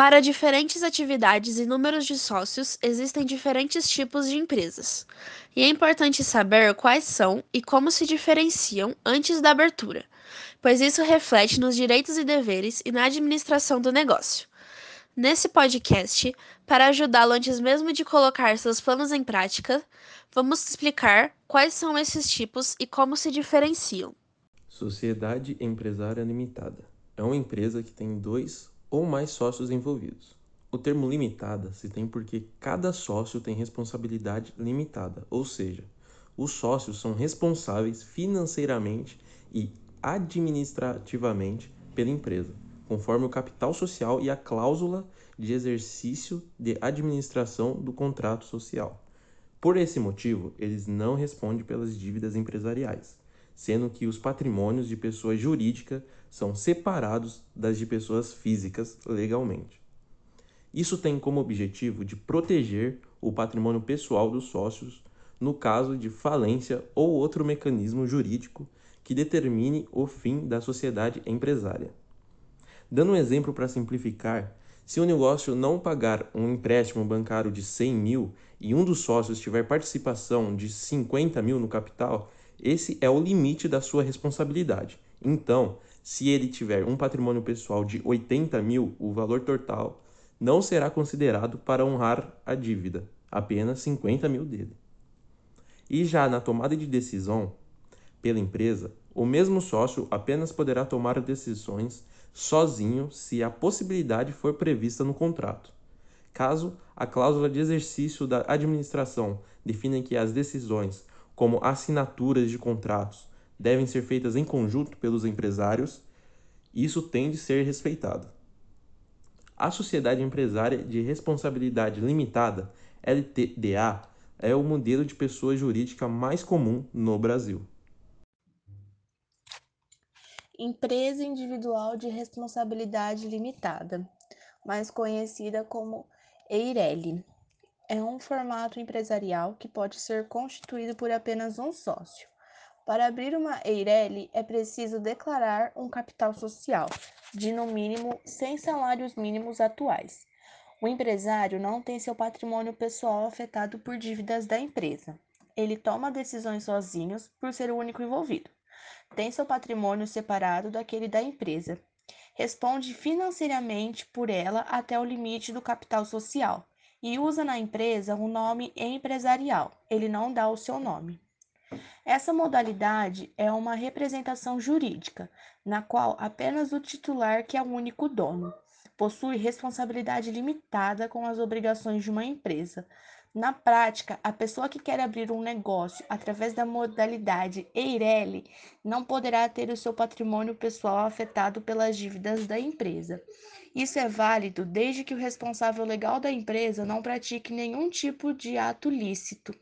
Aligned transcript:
Para 0.00 0.20
diferentes 0.20 0.82
atividades 0.82 1.58
e 1.58 1.66
números 1.66 2.06
de 2.06 2.18
sócios, 2.18 2.78
existem 2.80 3.22
diferentes 3.22 3.86
tipos 3.86 4.26
de 4.26 4.34
empresas. 4.34 5.06
E 5.54 5.62
é 5.62 5.68
importante 5.68 6.24
saber 6.24 6.72
quais 6.74 7.04
são 7.04 7.44
e 7.52 7.60
como 7.60 7.90
se 7.90 8.06
diferenciam 8.06 8.96
antes 9.04 9.42
da 9.42 9.50
abertura, 9.50 10.06
pois 10.62 10.80
isso 10.80 11.02
reflete 11.02 11.60
nos 11.60 11.76
direitos 11.76 12.16
e 12.16 12.24
deveres 12.24 12.80
e 12.82 12.90
na 12.90 13.04
administração 13.04 13.78
do 13.78 13.92
negócio. 13.92 14.48
Nesse 15.14 15.50
podcast, 15.50 16.34
para 16.64 16.86
ajudá-lo 16.86 17.32
antes 17.32 17.60
mesmo 17.60 17.92
de 17.92 18.02
colocar 18.02 18.56
seus 18.56 18.80
planos 18.80 19.12
em 19.12 19.22
prática, 19.22 19.84
vamos 20.34 20.66
explicar 20.66 21.36
quais 21.46 21.74
são 21.74 21.98
esses 21.98 22.26
tipos 22.30 22.74
e 22.80 22.86
como 22.86 23.18
se 23.18 23.30
diferenciam. 23.30 24.14
Sociedade 24.66 25.58
Empresária 25.60 26.24
Limitada 26.24 26.88
é 27.18 27.22
uma 27.22 27.36
empresa 27.36 27.82
que 27.82 27.92
tem 27.92 28.18
dois 28.18 28.70
ou 28.90 29.06
mais 29.06 29.30
sócios 29.30 29.70
envolvidos. 29.70 30.36
O 30.72 30.78
termo 30.78 31.08
limitada 31.08 31.72
se 31.72 31.88
tem 31.88 32.06
porque 32.06 32.46
cada 32.58 32.92
sócio 32.92 33.40
tem 33.40 33.54
responsabilidade 33.54 34.52
limitada, 34.58 35.26
ou 35.30 35.44
seja, 35.44 35.84
os 36.36 36.52
sócios 36.52 37.00
são 37.00 37.14
responsáveis 37.14 38.02
financeiramente 38.02 39.18
e 39.52 39.70
administrativamente 40.02 41.72
pela 41.94 42.10
empresa, 42.10 42.54
conforme 42.88 43.26
o 43.26 43.30
capital 43.30 43.74
social 43.74 44.20
e 44.20 44.30
a 44.30 44.36
cláusula 44.36 45.06
de 45.38 45.52
exercício 45.52 46.42
de 46.58 46.78
administração 46.80 47.74
do 47.74 47.92
contrato 47.92 48.44
social. 48.44 49.04
Por 49.60 49.76
esse 49.76 50.00
motivo, 50.00 50.54
eles 50.58 50.86
não 50.86 51.14
respondem 51.14 51.64
pelas 51.64 51.98
dívidas 51.98 52.34
empresariais, 52.34 53.18
sendo 53.60 53.90
que 53.90 54.06
os 54.06 54.16
patrimônios 54.16 54.88
de 54.88 54.96
pessoa 54.96 55.36
jurídica 55.36 56.02
são 56.30 56.54
separados 56.54 57.42
das 57.54 57.76
de 57.76 57.84
pessoas 57.84 58.32
físicas 58.32 58.96
legalmente. 59.04 59.78
Isso 60.72 60.96
tem 60.96 61.18
como 61.18 61.42
objetivo 61.42 62.02
de 62.02 62.16
proteger 62.16 63.00
o 63.20 63.30
patrimônio 63.30 63.82
pessoal 63.82 64.30
dos 64.30 64.44
sócios 64.44 65.04
no 65.38 65.52
caso 65.52 65.94
de 65.94 66.08
falência 66.08 66.82
ou 66.94 67.10
outro 67.10 67.44
mecanismo 67.44 68.06
jurídico 68.06 68.66
que 69.04 69.14
determine 69.14 69.86
o 69.92 70.06
fim 70.06 70.48
da 70.48 70.62
sociedade 70.62 71.20
empresária. 71.26 71.92
Dando 72.90 73.12
um 73.12 73.16
exemplo 73.16 73.52
para 73.52 73.68
simplificar, 73.68 74.56
se 74.86 75.00
o 75.00 75.04
negócio 75.04 75.54
não 75.54 75.78
pagar 75.78 76.30
um 76.34 76.54
empréstimo 76.54 77.04
bancário 77.04 77.52
de 77.52 77.62
100 77.62 77.94
mil 77.94 78.32
e 78.58 78.74
um 78.74 78.86
dos 78.86 79.00
sócios 79.00 79.38
tiver 79.38 79.64
participação 79.64 80.56
de 80.56 80.70
50 80.70 81.42
mil 81.42 81.60
no 81.60 81.68
capital, 81.68 82.32
esse 82.62 82.98
é 83.00 83.08
o 83.08 83.20
limite 83.20 83.68
da 83.68 83.80
sua 83.80 84.02
responsabilidade. 84.02 84.98
Então, 85.22 85.78
se 86.02 86.28
ele 86.28 86.48
tiver 86.48 86.84
um 86.84 86.96
patrimônio 86.96 87.42
pessoal 87.42 87.84
de 87.84 88.00
80 88.04 88.60
mil, 88.62 88.94
o 88.98 89.12
valor 89.12 89.40
total 89.40 90.02
não 90.40 90.62
será 90.62 90.88
considerado 90.88 91.58
para 91.58 91.84
honrar 91.84 92.34
a 92.46 92.54
dívida, 92.54 93.04
apenas 93.30 93.80
50 93.80 94.28
mil 94.28 94.44
dele. 94.44 94.74
E 95.88 96.04
já 96.04 96.28
na 96.28 96.40
tomada 96.40 96.76
de 96.76 96.86
decisão 96.86 97.52
pela 98.22 98.38
empresa, 98.38 98.92
o 99.14 99.26
mesmo 99.26 99.60
sócio 99.60 100.06
apenas 100.10 100.52
poderá 100.52 100.84
tomar 100.84 101.20
decisões 101.20 102.04
sozinho 102.32 103.10
se 103.10 103.42
a 103.42 103.50
possibilidade 103.50 104.32
for 104.32 104.54
prevista 104.54 105.04
no 105.04 105.12
contrato. 105.12 105.72
Caso 106.32 106.76
a 106.96 107.06
cláusula 107.06 107.50
de 107.50 107.58
exercício 107.58 108.26
da 108.26 108.44
administração 108.46 109.40
defina 109.64 110.00
que 110.00 110.16
as 110.16 110.32
decisões, 110.32 111.04
como 111.40 111.58
assinaturas 111.64 112.50
de 112.50 112.58
contratos, 112.58 113.26
devem 113.58 113.86
ser 113.86 114.02
feitas 114.02 114.36
em 114.36 114.44
conjunto 114.44 114.94
pelos 114.98 115.24
empresários, 115.24 116.02
isso 116.74 117.00
tem 117.00 117.30
de 117.30 117.38
ser 117.38 117.64
respeitado. 117.64 118.28
A 119.56 119.70
Sociedade 119.70 120.20
Empresária 120.20 120.76
de 120.76 121.00
Responsabilidade 121.00 121.98
Limitada, 121.98 122.70
LTDA, 123.02 124.02
é 124.38 124.54
o 124.54 124.62
modelo 124.62 125.02
de 125.02 125.14
pessoa 125.14 125.56
jurídica 125.56 126.06
mais 126.06 126.44
comum 126.44 126.84
no 126.92 127.18
Brasil. 127.18 127.62
Empresa 130.58 131.24
Individual 131.24 131.96
de 131.96 132.10
Responsabilidade 132.10 133.26
Limitada, 133.26 134.06
mais 134.62 134.90
conhecida 134.90 135.64
como 135.64 136.06
EIRELI, 136.50 137.24
é 137.90 138.00
um 138.00 138.20
formato 138.20 138.78
empresarial 138.78 139.56
que 139.58 139.66
pode 139.66 139.98
ser 139.98 140.28
constituído 140.28 140.94
por 140.94 141.10
apenas 141.10 141.58
um 141.58 141.72
sócio. 141.72 142.28
Para 142.86 143.06
abrir 143.06 143.36
uma 143.36 143.60
EIRELI, 143.64 144.30
é 144.32 144.44
preciso 144.44 145.00
declarar 145.00 145.72
um 145.74 145.88
capital 145.88 146.32
social 146.32 146.86
de, 147.34 147.50
no 147.50 147.66
mínimo, 147.66 148.20
100 148.24 148.58
salários 148.58 149.16
mínimos 149.16 149.60
atuais. 149.60 150.24
O 150.80 150.86
empresário 150.86 151.58
não 151.58 151.82
tem 151.82 151.98
seu 151.98 152.14
patrimônio 152.14 152.72
pessoal 152.72 153.26
afetado 153.26 153.76
por 153.80 153.98
dívidas 153.98 154.46
da 154.46 154.56
empresa. 154.56 155.18
Ele 155.56 155.76
toma 155.76 156.12
decisões 156.12 156.62
sozinhos 156.62 157.28
por 157.40 157.52
ser 157.52 157.72
o 157.72 157.76
único 157.76 158.00
envolvido. 158.00 158.50
Tem 159.16 159.32
seu 159.32 159.44
patrimônio 159.44 160.06
separado 160.06 160.70
daquele 160.70 161.08
da 161.08 161.20
empresa. 161.20 161.76
Responde 162.34 162.94
financeiramente 162.94 164.06
por 164.06 164.30
ela 164.30 164.60
até 164.60 164.96
o 164.96 165.04
limite 165.04 165.52
do 165.52 165.60
capital 165.60 166.04
social 166.04 166.69
e 167.02 167.18
usa 167.18 167.44
na 167.44 167.58
empresa 167.58 168.14
o 168.14 168.28
nome 168.28 168.72
empresarial. 168.76 169.72
Ele 169.88 170.08
não 170.08 170.32
dá 170.32 170.48
o 170.48 170.56
seu 170.56 170.78
nome. 170.78 171.20
Essa 172.04 172.32
modalidade 172.32 173.32
é 173.36 173.52
uma 173.52 173.74
representação 173.74 174.58
jurídica, 174.58 175.30
na 175.64 175.80
qual 175.80 176.16
apenas 176.18 176.72
o 176.72 176.80
titular, 176.80 177.46
que 177.46 177.56
é 177.56 177.62
o 177.62 177.66
único 177.66 178.08
dono, 178.08 178.52
possui 178.96 179.36
responsabilidade 179.36 180.30
limitada 180.30 181.08
com 181.08 181.26
as 181.26 181.38
obrigações 181.38 182.02
de 182.02 182.10
uma 182.10 182.24
empresa. 182.24 182.86
Na 183.32 183.52
prática, 183.52 184.18
a 184.24 184.32
pessoa 184.32 184.68
que 184.68 184.80
quer 184.80 184.98
abrir 184.98 185.30
um 185.30 185.40
negócio 185.40 186.04
através 186.08 186.52
da 186.52 186.66
modalidade 186.66 187.68
EIRELI 187.72 188.44
não 188.82 189.04
poderá 189.04 189.48
ter 189.48 189.70
o 189.70 189.76
seu 189.76 189.94
patrimônio 189.94 190.52
pessoal 190.52 190.98
afetado 190.98 191.60
pelas 191.60 191.96
dívidas 191.96 192.48
da 192.48 192.58
empresa. 192.58 193.22
Isso 193.72 194.00
é 194.00 194.08
válido 194.08 194.64
desde 194.64 195.04
que 195.04 195.14
o 195.14 195.16
responsável 195.16 195.84
legal 195.84 196.18
da 196.18 196.28
empresa 196.28 196.84
não 196.84 197.00
pratique 197.00 197.52
nenhum 197.52 197.88
tipo 197.88 198.34
de 198.34 198.58
ato 198.58 198.90
lícito. 198.90 199.54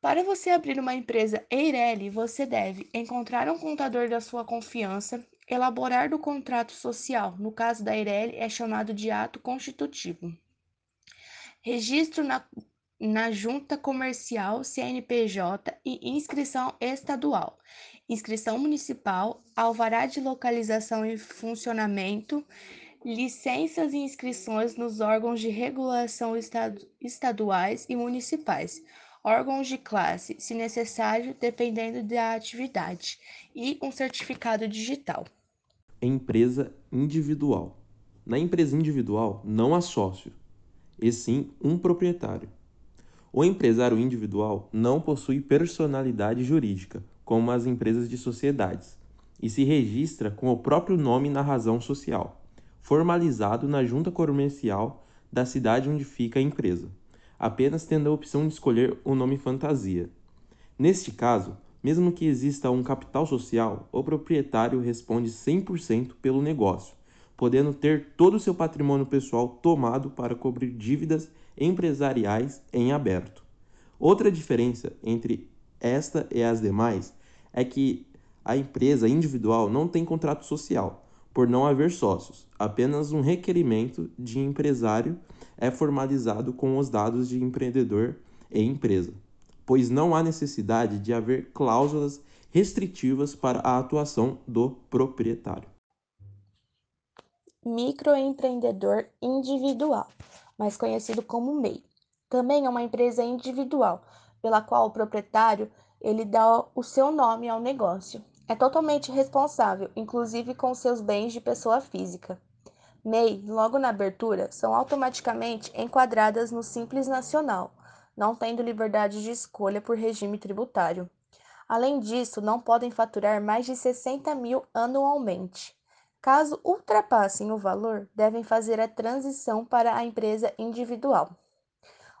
Para 0.00 0.24
você 0.24 0.50
abrir 0.50 0.80
uma 0.80 0.96
empresa 0.96 1.46
Eireli, 1.48 2.10
você 2.10 2.44
deve 2.44 2.90
encontrar 2.92 3.48
um 3.48 3.58
contador 3.58 4.08
da 4.08 4.20
sua 4.20 4.44
confiança, 4.44 5.24
elaborar 5.46 6.10
do 6.10 6.18
contrato 6.18 6.72
social, 6.72 7.36
no 7.38 7.52
caso 7.52 7.84
da 7.84 7.96
Eireli 7.96 8.36
é 8.36 8.48
chamado 8.48 8.92
de 8.92 9.12
ato 9.12 9.38
constitutivo. 9.38 10.36
Registro 11.68 12.24
na, 12.24 12.42
na 12.98 13.30
junta 13.30 13.76
comercial, 13.76 14.64
CNPJ 14.64 15.74
e 15.84 16.08
inscrição 16.08 16.72
estadual, 16.80 17.58
inscrição 18.08 18.58
municipal, 18.58 19.44
alvará 19.54 20.06
de 20.06 20.18
localização 20.18 21.04
e 21.04 21.18
funcionamento, 21.18 22.42
licenças 23.04 23.92
e 23.92 23.98
inscrições 23.98 24.76
nos 24.76 25.00
órgãos 25.00 25.40
de 25.42 25.50
regulação 25.50 26.32
estaduais 27.02 27.84
e 27.86 27.94
municipais 27.94 28.82
órgãos 29.22 29.66
de 29.66 29.76
classe, 29.76 30.36
se 30.38 30.54
necessário, 30.54 31.36
dependendo 31.38 32.02
da 32.02 32.32
atividade, 32.32 33.18
e 33.54 33.78
um 33.82 33.92
certificado 33.92 34.66
digital. 34.66 35.26
Empresa 36.00 36.74
individual. 36.90 37.76
Na 38.24 38.38
empresa 38.38 38.74
individual 38.74 39.42
não 39.44 39.74
há 39.74 39.82
sócio, 39.82 40.32
e 41.00 41.12
sim 41.12 41.50
um 41.62 41.78
proprietário. 41.78 42.48
O 43.32 43.44
empresário 43.44 43.98
individual 43.98 44.68
não 44.72 45.00
possui 45.00 45.40
personalidade 45.40 46.44
jurídica, 46.44 47.02
como 47.24 47.50
as 47.50 47.66
empresas 47.66 48.08
de 48.08 48.16
sociedades, 48.16 48.96
e 49.40 49.48
se 49.48 49.64
registra 49.64 50.30
com 50.30 50.48
o 50.48 50.58
próprio 50.58 50.96
nome 50.96 51.28
na 51.28 51.42
razão 51.42 51.80
social, 51.80 52.42
formalizado 52.82 53.68
na 53.68 53.84
junta 53.84 54.10
comercial 54.10 55.06
da 55.32 55.44
cidade 55.44 55.88
onde 55.88 56.04
fica 56.04 56.38
a 56.38 56.42
empresa 56.42 56.88
apenas 57.38 57.84
tendo 57.84 58.08
a 58.08 58.12
opção 58.12 58.46
de 58.46 58.54
escolher 58.54 58.98
o 59.04 59.14
nome 59.14 59.38
fantasia. 59.38 60.10
Neste 60.78 61.12
caso, 61.12 61.56
mesmo 61.82 62.10
que 62.10 62.26
exista 62.26 62.70
um 62.70 62.82
capital 62.82 63.24
social, 63.26 63.88
o 63.92 64.02
proprietário 64.02 64.80
responde 64.80 65.30
100% 65.30 66.14
pelo 66.20 66.42
negócio, 66.42 66.96
podendo 67.38 67.72
ter 67.72 68.08
todo 68.16 68.34
o 68.34 68.40
seu 68.40 68.52
patrimônio 68.52 69.06
pessoal 69.06 69.48
tomado 69.48 70.10
para 70.10 70.34
cobrir 70.34 70.72
dívidas 70.72 71.30
empresariais 71.56 72.60
em 72.72 72.90
aberto. 72.90 73.44
Outra 73.96 74.28
diferença 74.28 74.92
entre 75.04 75.48
esta 75.80 76.26
e 76.32 76.42
as 76.42 76.60
demais 76.60 77.14
é 77.52 77.64
que 77.64 78.04
a 78.44 78.56
empresa 78.56 79.08
individual 79.08 79.70
não 79.70 79.86
tem 79.86 80.04
contrato 80.04 80.44
social, 80.44 81.06
por 81.32 81.48
não 81.48 81.64
haver 81.64 81.92
sócios, 81.92 82.44
apenas 82.58 83.12
um 83.12 83.20
requerimento 83.20 84.10
de 84.18 84.40
empresário 84.40 85.16
é 85.56 85.70
formalizado 85.70 86.52
com 86.52 86.76
os 86.76 86.88
dados 86.88 87.28
de 87.28 87.40
empreendedor 87.40 88.16
e 88.50 88.60
empresa, 88.60 89.12
pois 89.64 89.88
não 89.88 90.12
há 90.12 90.24
necessidade 90.24 90.98
de 90.98 91.14
haver 91.14 91.50
cláusulas 91.54 92.20
restritivas 92.50 93.36
para 93.36 93.60
a 93.60 93.78
atuação 93.78 94.38
do 94.44 94.70
proprietário. 94.90 95.77
Microempreendedor 97.64 99.06
individual, 99.20 100.06
mais 100.56 100.76
conhecido 100.76 101.22
como 101.22 101.54
MEI. 101.54 101.84
Também 102.28 102.66
é 102.66 102.68
uma 102.68 102.82
empresa 102.82 103.22
individual, 103.22 104.02
pela 104.40 104.62
qual 104.62 104.86
o 104.86 104.90
proprietário 104.90 105.70
ele 106.00 106.24
dá 106.24 106.64
o 106.74 106.82
seu 106.82 107.10
nome 107.10 107.48
ao 107.48 107.60
negócio. 107.60 108.24
É 108.46 108.54
totalmente 108.54 109.10
responsável, 109.10 109.90
inclusive 109.96 110.54
com 110.54 110.74
seus 110.74 111.00
bens 111.00 111.32
de 111.32 111.40
pessoa 111.40 111.80
física. 111.80 112.40
MEI, 113.04 113.44
logo 113.46 113.78
na 113.78 113.90
abertura, 113.90 114.50
são 114.50 114.74
automaticamente 114.74 115.72
enquadradas 115.74 116.50
no 116.50 116.62
Simples 116.62 117.06
Nacional, 117.06 117.72
não 118.16 118.34
tendo 118.34 118.62
liberdade 118.62 119.22
de 119.22 119.30
escolha 119.30 119.80
por 119.80 119.96
regime 119.96 120.38
tributário. 120.38 121.08
Além 121.68 122.00
disso, 122.00 122.40
não 122.40 122.58
podem 122.60 122.90
faturar 122.90 123.42
mais 123.42 123.66
de 123.66 123.76
60 123.76 124.34
mil 124.34 124.64
anualmente. 124.72 125.77
Caso 126.20 126.60
ultrapassem 126.64 127.52
o 127.52 127.58
valor, 127.58 128.08
devem 128.14 128.42
fazer 128.42 128.80
a 128.80 128.88
transição 128.88 129.64
para 129.64 129.94
a 129.94 130.04
empresa 130.04 130.52
individual. 130.58 131.30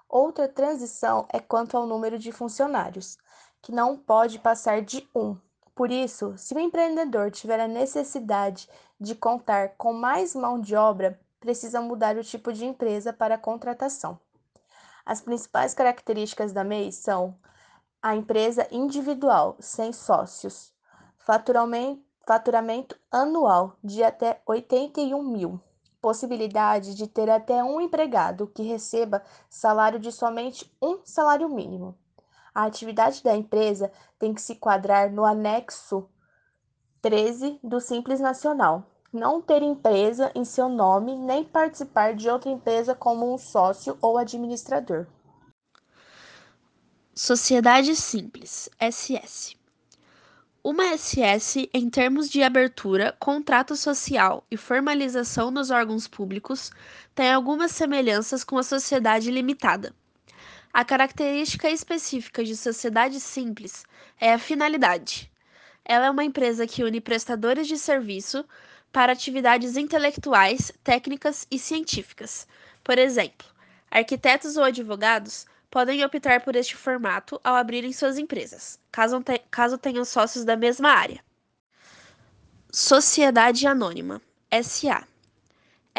Outra 0.08 0.48
transição 0.48 1.26
é 1.30 1.40
quanto 1.40 1.76
ao 1.76 1.86
número 1.86 2.18
de 2.18 2.32
funcionários, 2.32 3.18
que 3.60 3.72
não 3.72 3.96
pode 3.96 4.38
passar 4.38 4.82
de 4.82 5.08
um. 5.14 5.36
Por 5.74 5.90
isso, 5.90 6.36
se 6.36 6.54
o 6.54 6.58
empreendedor 6.58 7.30
tiver 7.30 7.60
a 7.60 7.68
necessidade 7.68 8.68
de 8.98 9.14
contar 9.14 9.76
com 9.76 9.92
mais 9.92 10.34
mão 10.34 10.60
de 10.60 10.74
obra, 10.74 11.20
precisa 11.38 11.80
mudar 11.80 12.16
o 12.16 12.24
tipo 12.24 12.52
de 12.52 12.64
empresa 12.64 13.12
para 13.12 13.38
contratação. 13.38 14.18
As 15.04 15.20
principais 15.20 15.74
características 15.74 16.52
da 16.52 16.64
MEI 16.64 16.92
são 16.92 17.38
a 18.02 18.14
empresa 18.14 18.66
individual, 18.70 19.56
sem 19.58 19.92
sócios. 19.92 20.72
Faturamento, 22.28 22.94
anual 23.10 23.78
de 23.82 24.04
até 24.04 24.42
81 24.44 25.22
mil. 25.22 25.58
Possibilidade 25.98 26.94
de 26.94 27.06
ter 27.06 27.30
até 27.30 27.64
um 27.64 27.80
empregado 27.80 28.46
que 28.46 28.62
receba 28.62 29.22
salário 29.48 29.98
de 29.98 30.12
somente 30.12 30.70
um 30.78 30.98
salário 31.02 31.48
mínimo. 31.48 31.96
A 32.54 32.64
atividade 32.64 33.22
da 33.22 33.34
empresa 33.34 33.90
tem 34.18 34.34
que 34.34 34.42
se 34.42 34.56
quadrar 34.56 35.10
no 35.10 35.24
anexo 35.24 36.06
13 37.00 37.58
do 37.64 37.80
Simples 37.80 38.20
Nacional. 38.20 38.84
Não 39.10 39.40
ter 39.40 39.62
empresa 39.62 40.30
em 40.34 40.44
seu 40.44 40.68
nome 40.68 41.16
nem 41.16 41.42
participar 41.42 42.14
de 42.14 42.28
outra 42.28 42.50
empresa 42.50 42.94
como 42.94 43.32
um 43.32 43.38
sócio 43.38 43.96
ou 44.02 44.18
administrador. 44.18 45.06
Sociedade 47.14 47.96
Simples, 47.96 48.68
SS. 48.78 49.57
Uma 50.70 50.94
SS, 50.98 51.70
em 51.72 51.88
termos 51.88 52.28
de 52.28 52.42
abertura, 52.42 53.16
contrato 53.18 53.74
social 53.74 54.44
e 54.50 54.56
formalização 54.58 55.50
nos 55.50 55.70
órgãos 55.70 56.06
públicos, 56.06 56.70
tem 57.14 57.32
algumas 57.32 57.72
semelhanças 57.72 58.44
com 58.44 58.58
a 58.58 58.62
sociedade 58.62 59.30
limitada. 59.30 59.94
A 60.70 60.84
característica 60.84 61.70
específica 61.70 62.44
de 62.44 62.54
sociedade 62.54 63.18
simples 63.18 63.86
é 64.20 64.30
a 64.30 64.38
finalidade. 64.38 65.32
Ela 65.86 66.04
é 66.04 66.10
uma 66.10 66.22
empresa 66.22 66.66
que 66.66 66.84
une 66.84 67.00
prestadores 67.00 67.66
de 67.66 67.78
serviço 67.78 68.44
para 68.92 69.14
atividades 69.14 69.74
intelectuais, 69.74 70.70
técnicas 70.84 71.46
e 71.50 71.58
científicas. 71.58 72.46
Por 72.84 72.98
exemplo, 72.98 73.48
arquitetos 73.90 74.58
ou 74.58 74.64
advogados 74.64 75.46
podem 75.70 76.04
optar 76.04 76.42
por 76.42 76.56
este 76.56 76.76
formato 76.76 77.40
ao 77.44 77.54
abrirem 77.54 77.92
suas 77.92 78.18
empresas, 78.18 78.78
caso, 78.90 79.20
te 79.22 79.38
caso 79.50 79.78
tenham 79.78 80.04
sócios 80.04 80.44
da 80.44 80.56
mesma 80.56 80.90
área. 80.90 81.22
Sociedade 82.70 83.66
Anônima 83.66 84.20
SA 84.62 85.06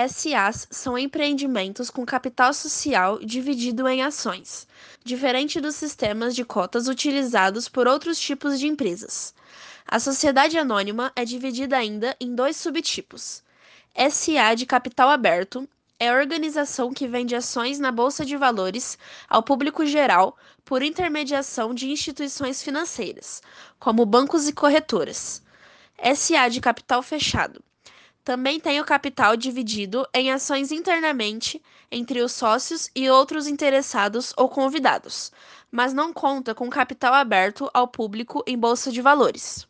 SAs 0.08 0.66
são 0.72 0.98
empreendimentos 0.98 1.90
com 1.90 2.06
capital 2.06 2.54
social 2.54 3.20
dividido 3.20 3.86
em 3.86 4.02
ações, 4.02 4.66
diferente 5.04 5.60
dos 5.60 5.76
sistemas 5.76 6.34
de 6.34 6.46
cotas 6.46 6.88
utilizados 6.88 7.68
por 7.68 7.86
outros 7.86 8.18
tipos 8.18 8.58
de 8.58 8.68
empresas. 8.68 9.34
A 9.86 10.00
sociedade 10.00 10.58
anônima 10.58 11.12
é 11.18 11.26
dividida 11.26 11.76
ainda 11.76 12.16
em 12.18 12.34
dois 12.34 12.56
subtipos: 12.56 13.44
SA 14.10 14.56
de 14.56 14.66
capital 14.66 15.10
aberto 15.10 15.68
é 16.00 16.14
organização 16.14 16.94
que 16.94 17.08
vende 17.08 17.36
ações 17.36 17.78
na 17.78 17.92
Bolsa 17.92 18.26
de 18.26 18.38
Valores 18.38 18.98
ao 19.28 19.44
público 19.44 19.86
geral 19.86 20.38
por 20.64 20.82
intermediação 20.82 21.74
de 21.74 21.92
instituições 21.92 22.64
financeiras, 22.64 23.42
como 23.78 24.06
bancos 24.06 24.48
e 24.48 24.54
corretoras. 24.54 25.44
SA 26.16 26.48
de 26.48 26.62
capital 26.62 27.04
fechado. 27.04 27.62
Também 28.24 28.60
tem 28.60 28.80
o 28.80 28.86
capital 28.86 29.36
dividido 29.36 30.08
em 30.14 30.32
ações 30.32 30.72
internamente 30.72 31.62
entre 31.92 32.22
os 32.22 32.32
sócios 32.32 32.90
e 32.96 33.10
outros 33.10 33.48
interessados 33.48 34.34
ou 34.38 34.48
convidados, 34.48 35.32
mas 35.70 35.94
não 35.94 36.14
conta 36.14 36.56
com 36.56 36.70
capital 36.70 37.14
aberto 37.14 37.70
ao 37.74 37.88
público 37.88 38.42
em 38.48 38.58
bolsa 38.58 38.92
de 38.92 39.02
valores. 39.02 39.68